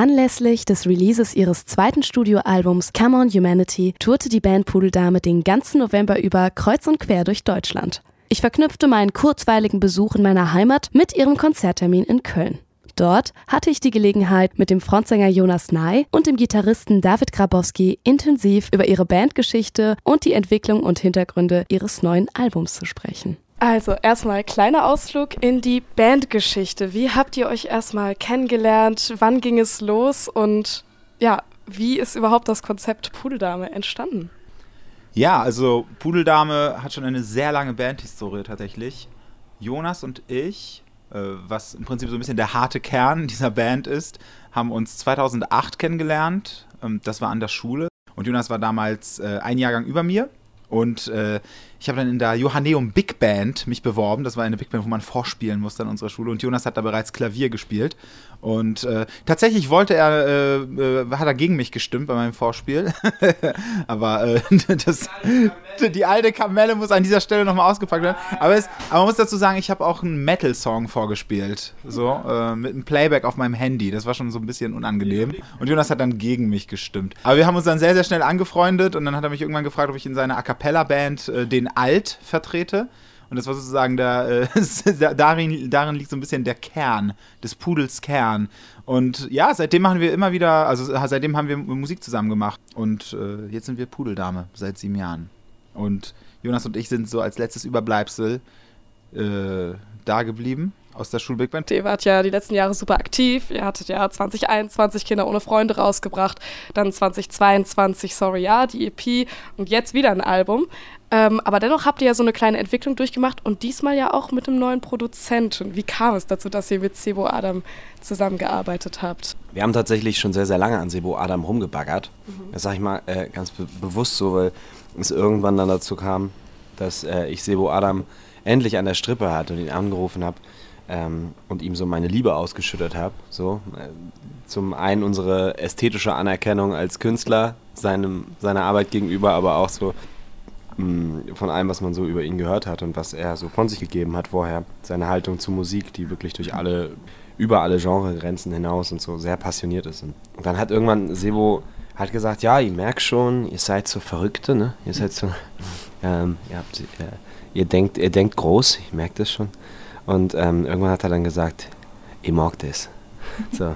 [0.00, 5.78] Anlässlich des Releases ihres zweiten Studioalbums Come On Humanity tourte die Band Pudeldame den ganzen
[5.78, 8.02] November über kreuz und quer durch Deutschland.
[8.30, 12.60] Ich verknüpfte meinen kurzweiligen Besuch in meiner Heimat mit ihrem Konzerttermin in Köln.
[12.96, 17.98] Dort hatte ich die Gelegenheit, mit dem Frontsänger Jonas Ney und dem Gitarristen David Grabowski
[18.02, 23.36] intensiv über ihre Bandgeschichte und die Entwicklung und Hintergründe ihres neuen Albums zu sprechen.
[23.60, 26.92] Also erstmal kleiner Ausflug in die Bandgeschichte.
[26.92, 29.14] Wie habt ihr euch erstmal kennengelernt?
[29.18, 30.28] Wann ging es los?
[30.28, 30.84] Und
[31.18, 34.30] ja, wie ist überhaupt das Konzept Pudeldame entstanden?
[35.12, 39.08] Ja, also Pudeldame hat schon eine sehr lange Bandhistorie tatsächlich.
[39.60, 41.18] Jonas und ich äh,
[41.48, 44.18] was im Prinzip so ein bisschen der harte Kern dieser Band ist,
[44.52, 46.66] haben uns 2008 kennengelernt.
[46.82, 47.88] Ähm, das war an der Schule.
[48.14, 50.30] Und Jonas war damals äh, ein Jahrgang über mir.
[50.68, 51.40] Und äh,
[51.80, 54.22] ich habe dann in der Johanneum Big Band mich beworben.
[54.22, 56.30] Das war eine Big Band, wo man vorspielen musste an unserer Schule.
[56.30, 57.96] Und Jonas hat da bereits Klavier gespielt.
[58.42, 62.92] Und äh, tatsächlich wollte er, äh, äh, hat er gegen mich gestimmt bei meinem Vorspiel.
[63.86, 64.40] aber äh,
[64.84, 65.08] das,
[65.94, 68.16] die alte Kamelle muss an dieser Stelle nochmal ausgepackt werden.
[68.38, 71.74] Aber, es, aber man muss dazu sagen, ich habe auch einen Metal-Song vorgespielt.
[71.86, 73.90] So, äh, mit einem Playback auf meinem Handy.
[73.90, 75.32] Das war schon so ein bisschen unangenehm.
[75.58, 77.14] Und Jonas hat dann gegen mich gestimmt.
[77.22, 79.64] Aber wir haben uns dann sehr, sehr schnell angefreundet und dann hat er mich irgendwann
[79.64, 82.88] gefragt, ob ich in seiner A Cappella-Band äh, den Alt vertrete.
[83.28, 87.12] Und das war sozusagen der, äh, darin, darin liegt so ein bisschen der Kern,
[87.42, 88.48] des Pudels Kern.
[88.84, 92.60] Und ja, seitdem machen wir immer wieder, also seitdem haben wir Musik zusammen gemacht.
[92.74, 95.30] Und äh, jetzt sind wir Pudeldame seit sieben Jahren.
[95.74, 98.40] Und Jonas und ich sind so als letztes Überbleibsel
[99.12, 99.74] äh,
[100.04, 101.70] da geblieben aus der Schulbig Band.
[101.70, 103.50] Ihr wart ja die letzten Jahre super aktiv.
[103.50, 106.40] Ihr hattet ja 2021 Kinder ohne Freunde rausgebracht,
[106.74, 110.66] dann 2022 Sorry Ja, die EP und jetzt wieder ein Album.
[111.12, 114.30] Ähm, aber dennoch habt ihr ja so eine kleine Entwicklung durchgemacht und diesmal ja auch
[114.30, 115.74] mit einem neuen Produzenten.
[115.74, 117.62] Wie kam es dazu, dass ihr mit Sebo Adam
[118.00, 119.36] zusammengearbeitet habt?
[119.52, 122.10] Wir haben tatsächlich schon sehr, sehr lange an Sebo Adam rumgebaggert.
[122.26, 122.52] Mhm.
[122.52, 124.52] Das sage ich mal äh, ganz be bewusst so, weil
[124.98, 126.30] es irgendwann dann dazu kam,
[126.76, 128.04] dass äh, ich Sebo Adam
[128.44, 130.36] endlich an der Strippe hatte und ihn angerufen habe
[130.90, 133.14] ähm, und ihm so meine Liebe ausgeschüttet habe.
[133.30, 133.88] So, äh,
[134.46, 139.94] zum einen unsere ästhetische Anerkennung als Künstler seinem, seiner Arbeit gegenüber, aber auch so
[141.34, 143.80] von allem, was man so über ihn gehört hat und was er so von sich
[143.80, 144.64] gegeben hat vorher.
[144.82, 146.92] Seine Haltung zur Musik, die wirklich durch alle,
[147.36, 150.02] über alle Genregrenzen hinaus und so sehr passioniert ist.
[150.02, 151.62] Und dann hat irgendwann Sebo
[151.96, 154.72] hat gesagt, ja, ich merke schon, ihr seid so Verrückte, ne?
[154.86, 155.30] Ihr seid so,
[156.02, 156.84] ähm, ihr, habt, äh,
[157.52, 159.48] ihr, denkt, ihr denkt groß, ich merke das schon.
[160.06, 161.68] Und ähm, irgendwann hat er dann gesagt,
[162.22, 162.88] ich mag das.
[163.52, 163.74] So.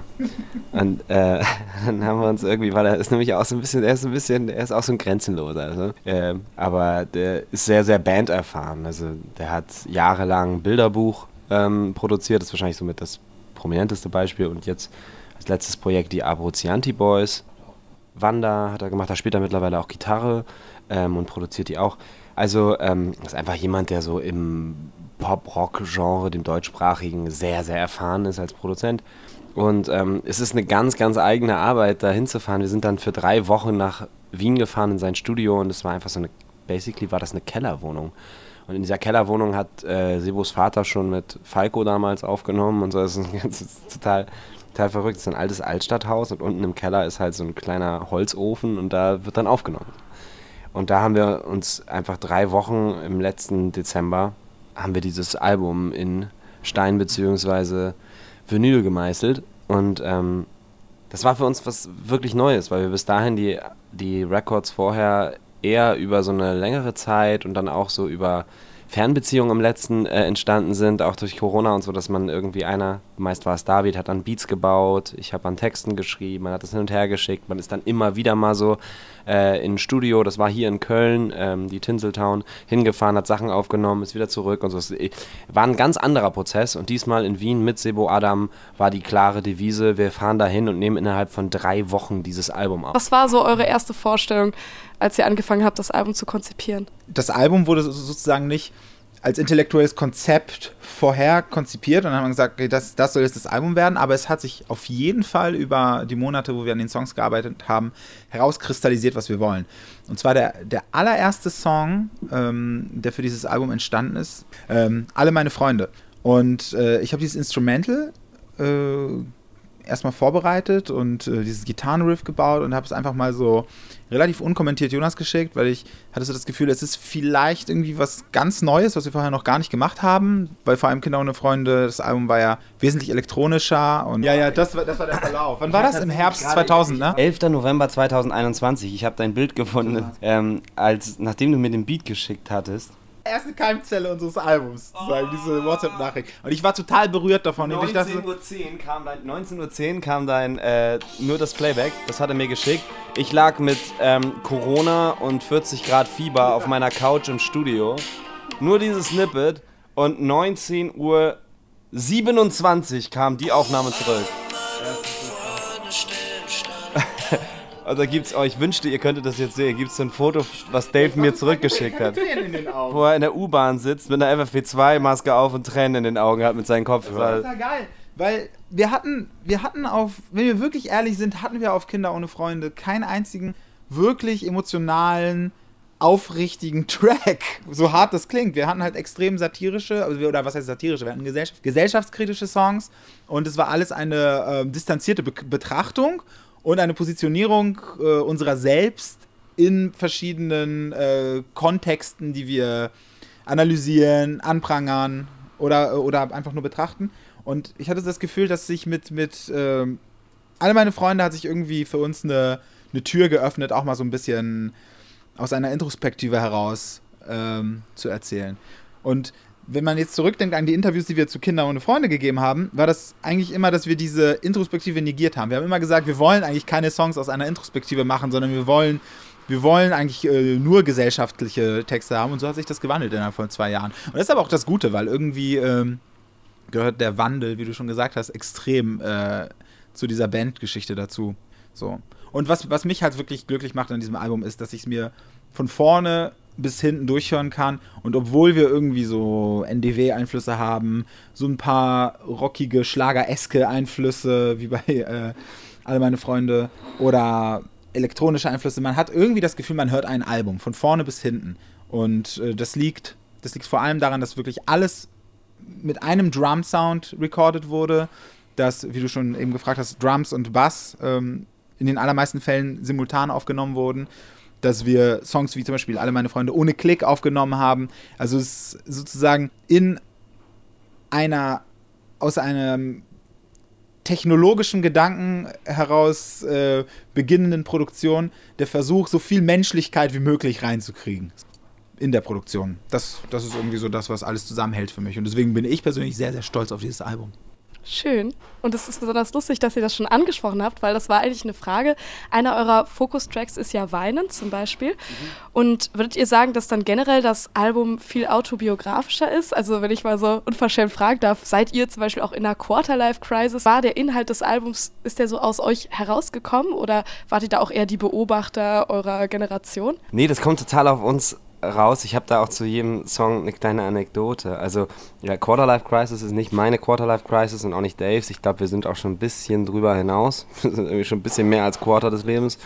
[0.73, 1.43] Und äh,
[1.87, 4.05] dann haben wir uns irgendwie, weil er ist nämlich auch so ein bisschen, er ist
[4.05, 5.63] ein bisschen, er ist auch so ein Grenzenloser.
[5.63, 8.87] Also, äh, aber der ist sehr, sehr banderfahren.
[8.87, 13.21] Also der hat jahrelang ein Bilderbuch ähm, produziert, das ist wahrscheinlich somit das
[13.55, 14.47] prominenteste Beispiel.
[14.47, 14.91] Und jetzt
[15.37, 17.45] als letztes Projekt die Abruzianti Boys.
[18.15, 20.45] Wanda hat er gemacht, da spielt er mittlerweile auch Gitarre
[20.89, 21.97] ähm, und produziert die auch.
[22.37, 24.93] Also ähm, ist einfach jemand, der so im
[25.25, 29.03] Pop-Rock-Genre, dem deutschsprachigen, sehr, sehr erfahren ist als Produzent.
[29.55, 32.61] Und ähm, es ist eine ganz, ganz eigene Arbeit, da hinzufahren.
[32.61, 35.93] Wir sind dann für drei Wochen nach Wien gefahren in sein Studio und es war
[35.93, 36.29] einfach so eine,
[36.67, 38.13] basically war das eine Kellerwohnung.
[38.67, 43.01] Und in dieser Kellerwohnung hat äh, Sebos Vater schon mit Falco damals aufgenommen und so.
[43.01, 44.27] Das ist, das ist total,
[44.73, 45.17] total verrückt.
[45.17, 48.77] Es ist ein altes Altstadthaus und unten im Keller ist halt so ein kleiner Holzofen
[48.77, 49.93] und da wird dann aufgenommen.
[50.75, 54.33] Und da haben wir uns einfach drei Wochen im letzten Dezember
[54.75, 56.27] haben wir dieses Album in
[56.63, 57.95] Stein beziehungsweise
[58.49, 59.43] Vinyl gemeißelt.
[59.69, 60.47] Und ähm,
[61.11, 63.59] das war für uns was wirklich Neues, weil wir bis dahin die,
[63.93, 68.47] die Records vorher eher über so eine längere Zeit und dann auch so über
[68.95, 73.01] Fernbeziehungen im letzten äh, entstanden sind, auch durch Corona und so, dass man irgendwie einer,
[73.17, 76.63] meist war es David, hat an Beats gebaut, ich habe an Texten geschrieben, man hat
[76.63, 78.77] das hin und her geschickt, man ist dann immer wieder mal so
[79.27, 83.51] äh, in ein Studio, das war hier in Köln, ähm, die Tinseltown, hingefahren, hat Sachen
[83.51, 84.79] aufgenommen, ist wieder zurück und so.
[84.79, 84.95] Es
[85.49, 89.43] war ein ganz anderer Prozess und diesmal in Wien mit Sebo Adam war die klare
[89.43, 92.95] Devise, wir fahren dahin und nehmen innerhalb von drei Wochen dieses Album auf.
[92.95, 94.53] Was war so eure erste Vorstellung,
[95.01, 96.87] als ihr angefangen habt, das Album zu konzipieren?
[97.07, 98.73] Das Album wurde sozusagen nicht
[99.25, 103.37] als intellektuelles Konzept vorher konzipiert und dann haben wir gesagt, okay, das, das soll jetzt
[103.37, 106.73] das Album werden, aber es hat sich auf jeden Fall über die Monate, wo wir
[106.73, 107.93] an den Songs gearbeitet haben,
[108.29, 109.65] herauskristallisiert, was wir wollen.
[110.09, 115.31] Und zwar der, der allererste Song, ähm, der für dieses Album entstanden ist, ähm, Alle
[115.31, 115.89] meine Freunde.
[116.23, 118.13] Und äh, ich habe dieses Instrumental
[118.59, 118.65] äh,
[119.87, 123.67] erstmal vorbereitet und äh, dieses Gitarrenriff gebaut und habe es einfach mal so
[124.11, 128.25] relativ unkommentiert Jonas geschickt, weil ich hatte so das Gefühl, es ist vielleicht irgendwie was
[128.33, 131.35] ganz Neues, was wir vorher noch gar nicht gemacht haben, weil vor allem Kinder ohne
[131.35, 135.19] Freunde, das Album war ja wesentlich elektronischer und ja, ja, das war, das war der
[135.19, 135.61] Verlauf.
[135.61, 136.01] Wann war das?
[136.01, 137.15] Im Herbst 2000, ne?
[137.17, 137.43] 11.
[137.51, 138.95] November 2021.
[138.95, 142.93] Ich habe dein Bild gefunden, ähm, als nachdem du mir den Beat geschickt hattest
[143.25, 145.31] erste Keimzelle unseres Albums, sozusagen, oh.
[145.33, 146.29] diese WhatsApp-Nachricht.
[146.43, 147.73] Und ich war total berührt davon.
[147.73, 148.39] 19.10 Uhr
[148.79, 152.85] kam dein, 19 kam dein äh, nur das Playback, das hat er mir geschickt.
[153.17, 157.97] Ich lag mit ähm, Corona und 40 Grad Fieber auf meiner Couch im Studio.
[158.61, 159.63] Nur dieses Snippet
[159.95, 161.39] und 19.27 Uhr
[163.11, 164.25] kam die Aufnahme zurück.
[167.85, 169.77] Also gibt's, oh, ich wünschte, ihr könntet das jetzt sehen.
[169.77, 172.17] Gibt es ein Foto, was Dave mir zurückgeschickt hat.
[172.17, 176.43] Wo er in der U-Bahn sitzt mit einer FFP2-Maske auf und Tränen in den Augen
[176.45, 177.43] hat mit seinen Kopfhörern.
[177.43, 177.87] Das ist ja geil.
[178.17, 182.15] Weil wir hatten, wir hatten auf, wenn wir wirklich ehrlich sind, hatten wir auf Kinder
[182.15, 183.55] ohne Freunde keinen einzigen
[183.91, 185.53] wirklich emotionalen,
[185.99, 187.43] aufrichtigen Track.
[187.71, 188.55] So hart das klingt.
[188.55, 191.05] Wir hatten halt extrem satirische, also oder was heißt satirische?
[191.05, 192.91] Wir hatten Gesellschaft, gesellschaftskritische Songs
[193.27, 196.23] und es war alles eine äh, distanzierte Be Betrachtung
[196.65, 199.19] und eine Positionierung äh, unserer selbst
[199.55, 202.91] in verschiedenen äh, Kontexten, die wir
[203.45, 205.29] analysieren, anprangern
[205.59, 207.11] oder, oder einfach nur betrachten.
[207.45, 209.87] Und ich hatte das Gefühl, dass sich mit, mit äh,
[210.59, 212.61] alle meine Freunde hat sich irgendwie für uns eine,
[212.93, 214.73] eine Tür geöffnet, auch mal so ein bisschen
[215.37, 218.57] aus einer Introspektive heraus ähm, zu erzählen.
[219.03, 219.35] Und
[219.67, 222.71] wenn man jetzt zurückdenkt an die Interviews, die wir zu Kinder ohne Freunde gegeben haben,
[222.73, 225.51] war das eigentlich immer, dass wir diese Introspektive negiert haben.
[225.51, 228.67] Wir haben immer gesagt, wir wollen eigentlich keine Songs aus einer Introspektive machen, sondern wir
[228.67, 229.01] wollen,
[229.49, 232.33] wir wollen eigentlich äh, nur gesellschaftliche Texte haben.
[232.33, 233.93] Und so hat sich das gewandelt innerhalb von zwei Jahren.
[234.07, 235.99] Und das ist aber auch das Gute, weil irgendwie ähm,
[236.71, 239.49] gehört der Wandel, wie du schon gesagt hast, extrem äh,
[239.95, 241.35] zu dieser Bandgeschichte dazu.
[241.73, 242.01] So.
[242.33, 244.87] Und was, was mich halt wirklich glücklich macht an diesem Album ist, dass ich es
[244.87, 245.13] mir
[245.53, 247.81] von vorne bis hinten durchhören kann.
[248.03, 254.83] Und obwohl wir irgendwie so NDW-Einflüsse haben, so ein paar rockige, schlagereske Einflüsse, wie bei
[254.87, 255.35] äh,
[255.85, 257.63] Alle meine Freunde, oder
[257.93, 261.57] elektronische Einflüsse, man hat irgendwie das Gefühl, man hört ein Album, von vorne bis hinten.
[261.89, 265.09] Und äh, das liegt, das liegt vor allem daran, dass wirklich alles
[265.83, 268.09] mit einem Drum-Sound recorded wurde,
[268.57, 271.47] dass, wie du schon eben gefragt hast, Drums und Bass ähm,
[271.79, 274.07] in den allermeisten Fällen simultan aufgenommen wurden
[274.65, 277.89] dass wir Songs wie zum Beispiel Alle meine Freunde ohne Klick aufgenommen haben.
[278.17, 280.01] Also es ist sozusagen in
[281.11, 281.63] einer,
[282.19, 283.03] aus einem
[284.05, 286.85] technologischen Gedanken heraus äh,
[287.15, 291.33] beginnenden Produktion der Versuch, so viel Menschlichkeit wie möglich reinzukriegen
[291.99, 292.79] in der Produktion.
[292.91, 295.17] Das, das ist irgendwie so das, was alles zusammenhält für mich.
[295.17, 297.33] Und deswegen bin ich persönlich sehr, sehr stolz auf dieses Album.
[297.85, 298.35] Schön.
[298.63, 301.45] Und es ist besonders lustig, dass ihr das schon angesprochen habt, weil das war eigentlich
[301.45, 301.97] eine Frage.
[302.31, 304.93] Einer eurer Fokus-Tracks ist ja Weinen zum Beispiel.
[304.93, 304.97] Mhm.
[305.53, 309.55] Und würdet ihr sagen, dass dann generell das Album viel autobiografischer ist?
[309.55, 312.55] Also wenn ich mal so unverschämt fragen darf, seid ihr zum Beispiel auch in einer
[312.55, 313.67] Quarterlife-Crisis?
[313.67, 317.61] War der Inhalt des Albums, ist der so aus euch herausgekommen oder wart ihr da
[317.61, 319.97] auch eher die Beobachter eurer Generation?
[320.11, 321.37] Nee, das kommt total auf uns
[321.71, 322.05] raus.
[322.05, 324.59] Ich habe da auch zu jedem Song eine kleine Anekdote.
[324.59, 324.89] Also,
[325.23, 328.31] ja, Quarterlife Crisis ist nicht meine Quarterlife Crisis und auch nicht Daves.
[328.31, 330.47] Ich glaube, wir sind auch schon ein bisschen drüber hinaus.
[330.63, 332.59] Wir sind irgendwie schon ein bisschen mehr als Quarter des Lebens.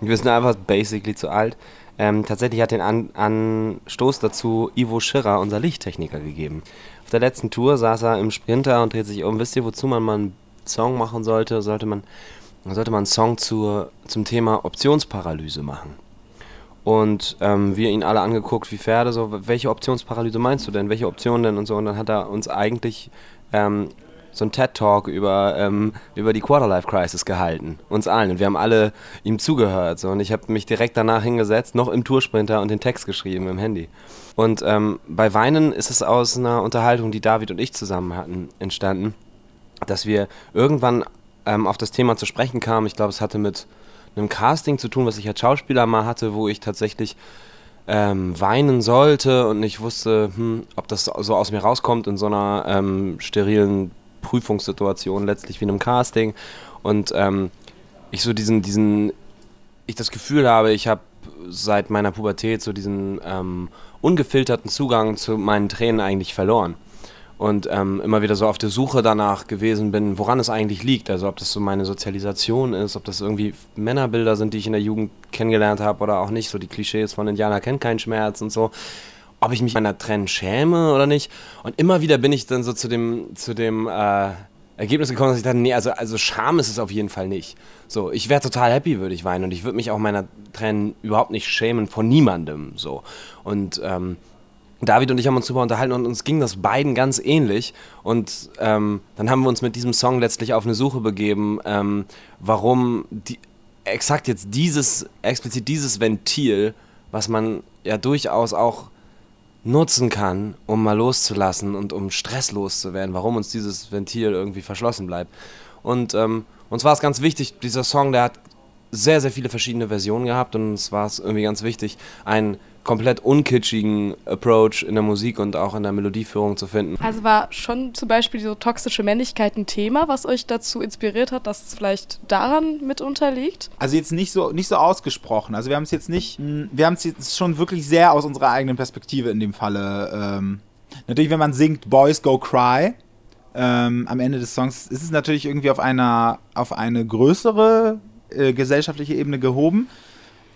[0.00, 1.56] Wir sind einfach basically zu alt.
[1.98, 6.62] Ähm, tatsächlich hat den An Anstoß dazu Ivo Schirrer, unser Lichttechniker, gegeben.
[7.04, 9.38] Auf der letzten Tour saß er im Sprinter und dreht sich um.
[9.38, 10.36] Wisst ihr, wozu man mal einen
[10.66, 11.62] Song machen sollte?
[11.62, 12.02] Sollte man,
[12.64, 16.03] sollte man einen Song zur, zum Thema Optionsparalyse machen.
[16.84, 20.90] Und ähm, wir ihn alle angeguckt wie Pferde, so, welche Optionsparalyse meinst du denn?
[20.90, 21.56] Welche Option denn?
[21.56, 21.76] Und so.
[21.76, 23.10] Und dann hat er uns eigentlich
[23.52, 23.88] ähm,
[24.32, 27.78] so ein TED-Talk über, ähm, über die Quarterlife-Crisis gehalten.
[27.88, 28.32] Uns allen.
[28.32, 29.98] Und wir haben alle ihm zugehört.
[29.98, 30.10] So.
[30.10, 33.58] Und ich habe mich direkt danach hingesetzt, noch im Toursprinter und den Text geschrieben im
[33.58, 33.88] Handy.
[34.36, 38.48] Und ähm, bei Weinen ist es aus einer Unterhaltung, die David und ich zusammen hatten,
[38.58, 39.14] entstanden,
[39.86, 41.04] dass wir irgendwann
[41.46, 42.86] ähm, auf das Thema zu sprechen kamen.
[42.86, 43.66] Ich glaube, es hatte mit
[44.16, 47.16] einem Casting zu tun, was ich als Schauspieler mal hatte, wo ich tatsächlich
[47.86, 52.26] ähm, weinen sollte und ich wusste, hm, ob das so aus mir rauskommt in so
[52.26, 53.90] einer ähm, sterilen
[54.22, 56.34] Prüfungssituation, letztlich wie in einem Casting.
[56.82, 57.50] Und ähm,
[58.10, 59.12] ich so diesen, diesen,
[59.86, 61.00] ich das Gefühl habe, ich habe
[61.48, 63.68] seit meiner Pubertät so diesen ähm,
[64.00, 66.76] ungefilterten Zugang zu meinen Tränen eigentlich verloren
[67.36, 71.10] und ähm, immer wieder so auf der Suche danach gewesen bin, woran es eigentlich liegt.
[71.10, 74.72] Also ob das so meine Sozialisation ist, ob das irgendwie Männerbilder sind, die ich in
[74.72, 78.40] der Jugend kennengelernt habe oder auch nicht, so die Klischees von Indianer kennt keinen Schmerz
[78.40, 78.70] und so.
[79.40, 81.30] Ob ich mich meiner Tränen schäme oder nicht.
[81.64, 84.30] Und immer wieder bin ich dann so zu dem, zu dem, äh,
[84.76, 87.56] Ergebnis gekommen, dass ich dachte, nee, also, also Scham ist es auf jeden Fall nicht.
[87.86, 90.96] So, ich wäre total happy, würde ich weinen und ich würde mich auch meiner Tränen
[91.02, 92.72] überhaupt nicht schämen vor niemandem.
[92.74, 93.04] So.
[93.44, 94.16] Und ähm,
[94.86, 97.74] David und ich haben uns darüber unterhalten und uns ging das beiden ganz ähnlich.
[98.02, 102.04] Und ähm, dann haben wir uns mit diesem Song letztlich auf eine Suche begeben, ähm,
[102.40, 103.38] warum die,
[103.84, 106.74] exakt jetzt dieses, explizit dieses Ventil,
[107.10, 108.90] was man ja durchaus auch
[109.62, 115.06] nutzen kann, um mal loszulassen und um Stress loszuwerden, warum uns dieses Ventil irgendwie verschlossen
[115.06, 115.32] bleibt.
[115.82, 118.40] Und ähm, uns war es ganz wichtig, dieser Song, der hat
[118.90, 123.20] sehr, sehr viele verschiedene Versionen gehabt und uns war es irgendwie ganz wichtig, einen komplett
[123.20, 127.02] unkitschigen Approach in der Musik und auch in der Melodieführung zu finden.
[127.02, 131.46] Also war schon zum Beispiel so toxische Männlichkeit ein Thema, was euch dazu inspiriert hat,
[131.46, 133.70] dass es vielleicht daran mit unterliegt?
[133.78, 135.54] Also jetzt nicht so, nicht so ausgesprochen.
[135.54, 138.50] Also wir haben es jetzt nicht, wir haben es jetzt schon wirklich sehr aus unserer
[138.50, 140.10] eigenen Perspektive in dem Falle.
[140.38, 140.60] Ähm,
[141.08, 142.94] natürlich, wenn man singt Boys Go Cry,
[143.54, 147.98] ähm, am Ende des Songs ist es natürlich irgendwie auf einer, auf eine größere
[148.30, 149.88] äh, gesellschaftliche Ebene gehoben.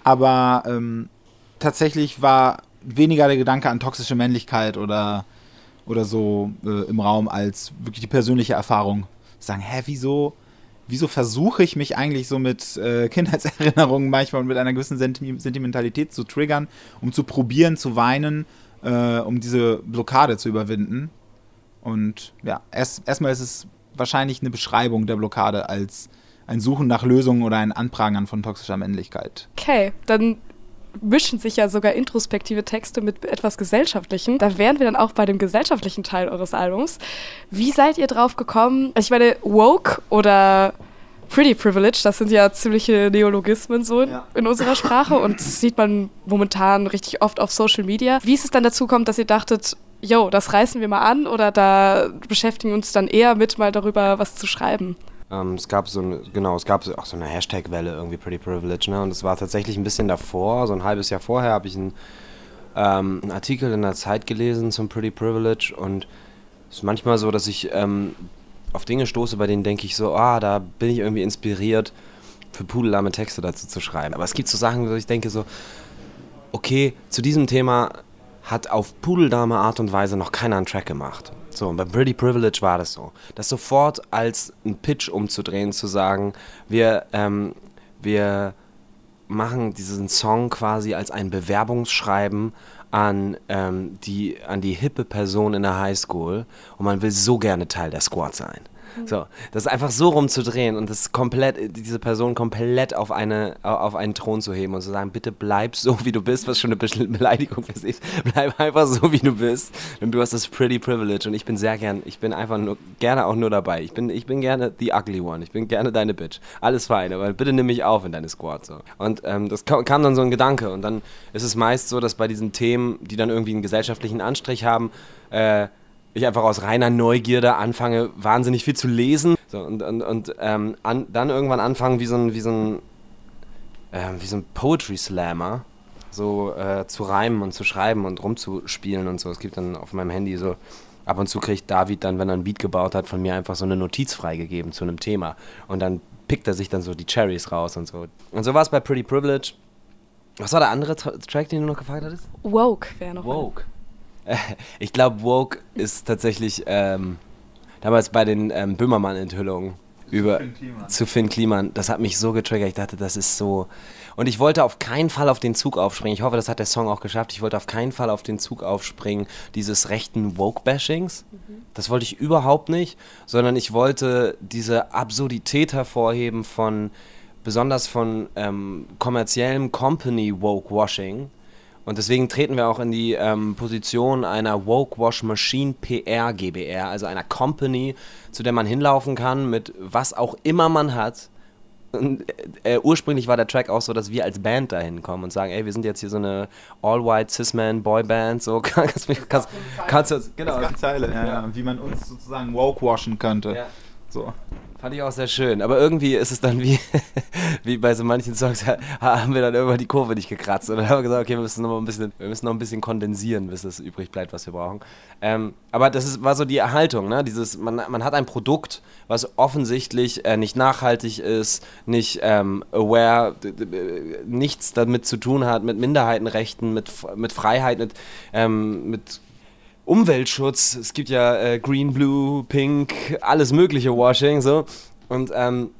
[0.05, 1.09] Aber ähm,
[1.59, 5.25] tatsächlich war weniger der Gedanke an toxische Männlichkeit oder,
[5.87, 9.07] oder so äh, im Raum als wirklich die persönliche Erfahrung.
[9.39, 10.35] Sagen, hä, wieso,
[10.87, 15.35] wieso versuche ich mich eigentlich so mit äh, Kindheitserinnerungen manchmal und mit einer gewissen Senti
[15.39, 16.69] Sentimentalität zu triggern,
[17.01, 18.47] um zu probieren, zu weinen,
[18.83, 21.11] äh, um diese Blockade zu überwinden.
[21.83, 26.09] Und ja, erst, erstmal ist es wahrscheinlich eine Beschreibung der Blockade als
[26.47, 29.49] ein Suchen nach Lösungen oder ein Anprangern von toxischer Männlichkeit.
[29.59, 30.39] Okay, dann
[31.01, 34.39] mischen sich ja sogar introspektive Texte mit etwas Gesellschaftlichem.
[34.39, 36.99] Da wären wir dann auch bei dem gesellschaftlichen Teil eures Albums.
[37.51, 38.93] Wie seid ihr drauf gekommen?
[38.95, 40.75] Also ich meine, woke oder
[41.29, 44.27] Pretty Privilege, das sind ja ziemliche Neologismen so ja.
[44.35, 48.19] in unserer Sprache und sieht man momentan richtig oft auf Social Media.
[48.23, 51.27] Wie ist es dann dazu gekommen, dass ihr dachtet, yo, das reißen wir mal an
[51.27, 54.97] oder da beschäftigen uns dann eher mit, mal darüber was zu schreiben?
[55.31, 58.91] Ähm, es gab so eine, genau, es gab auch so eine Hashtag-Welle irgendwie Pretty Privilege,
[58.91, 59.03] ne?
[59.03, 61.93] Und es war tatsächlich ein bisschen davor, so ein halbes Jahr vorher habe ich einen,
[62.75, 66.07] ähm, einen, Artikel in der Zeit gelesen zum Pretty Privilege und
[66.71, 68.15] es ist manchmal so, dass ich ähm,
[68.73, 71.93] auf Dinge stoße, bei denen denke ich so, ah, da bin ich irgendwie inspiriert,
[72.53, 74.15] für pudellame Texte dazu zu schreiben.
[74.15, 75.45] Aber es gibt so Sachen, wo ich denke so,
[76.53, 77.91] okay, zu diesem Thema
[78.43, 81.33] hat auf pudeldame Art und Weise noch keiner einen Track gemacht.
[81.67, 83.13] Und bei Pretty Privilege war das so.
[83.35, 86.33] Das sofort als ein Pitch umzudrehen, zu sagen,
[86.69, 87.55] wir, ähm,
[88.01, 88.55] wir
[89.29, 92.53] machen diesen Song quasi als ein Bewerbungsschreiben
[92.91, 96.47] an, ähm, die, an die hippe Person in der Highschool
[96.79, 98.61] und man will so gerne Teil der Squad sein.
[99.07, 104.15] So, das einfach so rumzudrehen und das komplett, diese Person komplett auf, eine, auf einen
[104.15, 107.09] Thron zu heben und zu sagen, bitte bleib so, wie du bist, was schon eine
[107.09, 109.75] Beleidigung für sich Bleib einfach so, wie du bist.
[110.01, 112.77] Denn du hast das Pretty Privilege und ich bin sehr gern, ich bin einfach nur,
[112.99, 113.83] gerne auch nur dabei.
[113.83, 115.43] Ich bin, ich bin gerne the ugly one.
[115.43, 116.41] Ich bin gerne deine Bitch.
[116.61, 118.67] Alles fein, aber bitte nimm mich auf in deine Squad.
[118.67, 118.81] So.
[118.99, 121.03] Und ähm, das kam, kam dann so ein Gedanke und dann
[121.33, 124.91] ist es meist so, dass bei diesen Themen, die dann irgendwie einen gesellschaftlichen Anstrich haben,
[125.31, 125.69] äh,
[126.15, 130.77] ich einfach aus reiner Neugierde anfange, wahnsinnig viel zu lesen so, und, und, und ähm,
[130.83, 132.79] an, dann irgendwann anfangen, wie so ein, wie so ein,
[133.93, 135.65] äh, wie so ein Poetry Slammer
[136.11, 139.31] so äh, zu reimen und zu schreiben und rumzuspielen und so.
[139.31, 140.57] Es gibt dann auf meinem Handy so,
[141.05, 143.57] ab und zu kriegt David dann, wenn er ein Beat gebaut hat, von mir einfach
[143.57, 145.37] so eine Notiz freigegeben zu einem Thema.
[145.67, 148.07] Und dann pickt er sich dann so die Cherries raus und so.
[148.31, 149.53] Und so war es bei Pretty Privilege.
[150.39, 152.29] Was war der andere Track, den du noch gefragt hattest?
[152.43, 153.25] Woke wäre noch.
[153.25, 153.65] Woke.
[154.79, 157.17] Ich glaube, Woke ist tatsächlich ähm,
[157.81, 159.75] damals bei den ähm, Böhmermann-Enthüllungen
[160.11, 161.73] über Finn zu Finn Kliman.
[161.75, 162.69] Das hat mich so getriggert.
[162.69, 163.67] Ich dachte, das ist so.
[164.17, 166.15] Und ich wollte auf keinen Fall auf den Zug aufspringen.
[166.15, 167.33] Ich hoffe, das hat der Song auch geschafft.
[167.33, 171.25] Ich wollte auf keinen Fall auf den Zug aufspringen dieses rechten Woke-Bashings.
[171.31, 171.63] Mhm.
[171.75, 176.91] Das wollte ich überhaupt nicht, sondern ich wollte diese Absurdität hervorheben von
[177.45, 181.31] besonders von ähm, kommerziellem Company Woke-Washing
[181.89, 186.89] und deswegen treten wir auch in die ähm, Position einer Woke Wash Machine PR GBR,
[186.89, 187.95] also einer Company,
[188.31, 191.31] zu der man hinlaufen kann mit was auch immer man hat.
[191.93, 192.27] Und,
[192.65, 195.51] äh, ursprünglich war der Track auch so, dass wir als Band da hinkommen und sagen,
[195.51, 196.49] ey, wir sind jetzt hier so eine
[196.83, 199.49] All-White Cis-Man Boy-Band, so kannst, kannst, kannst,
[199.87, 200.61] kannst du genau.
[200.61, 201.49] Das Zeile, ja, ja.
[201.55, 203.55] wie man uns sozusagen woke washen könnte.
[203.55, 203.67] Ja.
[204.11, 204.35] So.
[204.81, 205.61] Fand ich auch sehr schön.
[205.61, 206.79] Aber irgendwie ist es dann wie,
[207.65, 208.65] wie bei so manchen Songs,
[209.01, 210.71] haben wir dann irgendwann die Kurve nicht gekratzt.
[210.71, 212.61] Und dann haben wir gesagt, okay, wir müssen noch ein bisschen, wir müssen noch ein
[212.61, 214.79] bisschen kondensieren, bis es übrig bleibt, was wir brauchen.
[215.21, 217.25] Ähm, aber das ist, war so die Erhaltung, ne?
[217.25, 223.35] Dieses, man, man hat ein Produkt, was offensichtlich äh, nicht nachhaltig ist, nicht ähm, aware,
[224.27, 227.95] nichts damit zu tun hat mit Minderheitenrechten, mit, mit Freiheit, mit,
[228.33, 229.21] ähm, mit
[229.89, 230.77] Umweltschutz.
[230.77, 232.93] Es gibt ja äh, Green, Blue, Pink,
[233.23, 234.67] alles mögliche Washing so.
[235.09, 235.71] Und ähm,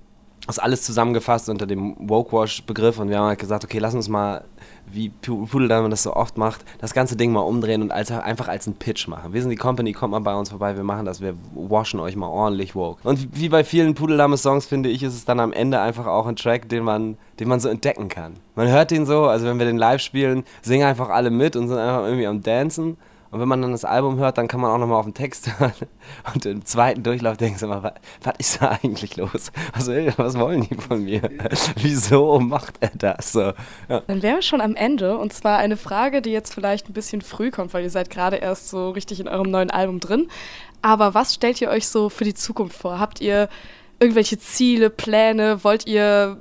[0.47, 4.09] das ist alles zusammengefasst unter dem Woke-Wash-Begriff und wir haben halt gesagt, okay, lass uns
[4.09, 4.45] mal,
[4.91, 8.67] wie Pudeldame das so oft macht, das ganze Ding mal umdrehen und als, einfach als
[8.67, 9.35] einen Pitch machen.
[9.35, 12.17] Wir sind die Company, kommt mal bei uns vorbei, wir machen das, wir washen euch
[12.17, 13.07] mal ordentlich woke.
[13.07, 16.37] Und wie bei vielen Pudeldame-Songs, finde ich, ist es dann am Ende einfach auch ein
[16.37, 18.33] Track, den man, den man so entdecken kann.
[18.55, 21.69] Man hört den so, also wenn wir den live spielen, singen einfach alle mit und
[21.69, 22.97] sind einfach irgendwie am Dancen
[23.31, 25.51] und wenn man dann das Album hört, dann kann man auch nochmal auf den Text
[25.59, 25.73] hören.
[26.35, 27.93] Und im zweiten Durchlauf denkst du immer, was,
[28.23, 29.53] was ist da eigentlich los?
[29.75, 31.23] Was, will, was wollen die von mir?
[31.77, 33.33] Wieso macht er das?
[33.33, 33.53] So,
[33.89, 34.01] ja.
[34.07, 35.19] Dann wären wir schon am Ende.
[35.19, 38.37] Und zwar eine Frage, die jetzt vielleicht ein bisschen früh kommt, weil ihr seid gerade
[38.37, 40.29] erst so richtig in eurem neuen Album drin.
[40.81, 42.99] Aber was stellt ihr euch so für die Zukunft vor?
[42.99, 43.49] Habt ihr
[44.01, 45.65] irgendwelche Ziele, Pläne?
[45.65, 46.39] Wollt ihr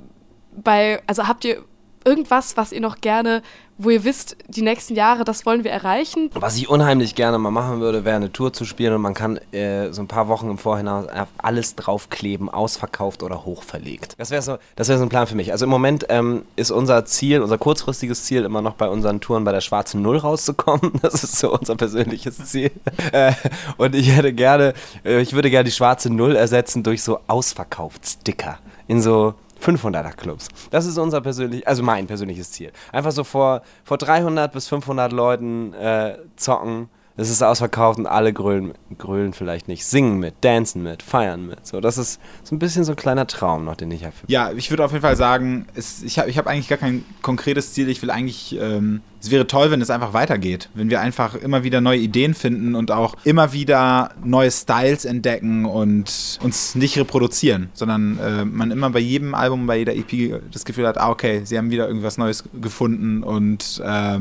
[0.56, 1.64] bei, also habt ihr
[2.08, 3.42] irgendwas, was ihr noch gerne,
[3.76, 6.30] wo ihr wisst, die nächsten Jahre, das wollen wir erreichen?
[6.34, 9.36] Was ich unheimlich gerne mal machen würde, wäre eine Tour zu spielen und man kann
[9.52, 14.14] äh, so ein paar Wochen im Vorhinein alles draufkleben, ausverkauft oder hochverlegt.
[14.18, 15.52] Das wäre so, wär so ein Plan für mich.
[15.52, 19.44] Also im Moment ähm, ist unser Ziel, unser kurzfristiges Ziel immer noch bei unseren Touren
[19.44, 20.92] bei der Schwarzen Null rauszukommen.
[21.02, 22.70] Das ist so unser persönliches Ziel.
[23.12, 23.32] äh,
[23.76, 24.74] und ich hätte gerne,
[25.04, 28.58] äh, ich würde gerne die Schwarze Null ersetzen durch so Ausverkaufssticker.
[28.88, 30.48] In so 500er Clubs.
[30.70, 32.72] Das ist unser persönlich, also mein persönliches Ziel.
[32.92, 36.88] Einfach so vor, vor 300 bis 500 Leuten äh, zocken
[37.18, 41.66] es ist ausverkauft und alle grölen, grölen vielleicht nicht, singen mit, dancen mit, feiern mit.
[41.66, 44.14] So, das ist so ein bisschen so ein kleiner Traum noch, den ich habe.
[44.28, 47.04] Ja, ich würde auf jeden Fall sagen, es, ich habe ich hab eigentlich gar kein
[47.20, 47.88] konkretes Ziel.
[47.88, 50.70] Ich will eigentlich, ähm, es wäre toll, wenn es einfach weitergeht.
[50.74, 55.64] Wenn wir einfach immer wieder neue Ideen finden und auch immer wieder neue Styles entdecken
[55.64, 60.64] und uns nicht reproduzieren, sondern äh, man immer bei jedem Album, bei jeder EP das
[60.64, 64.20] Gefühl hat, ah, okay, sie haben wieder irgendwas Neues gefunden und äh,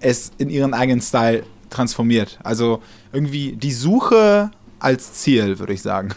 [0.00, 2.38] es in ihren eigenen Style transformiert.
[2.42, 6.14] Also irgendwie die Suche als Ziel, würde ich sagen.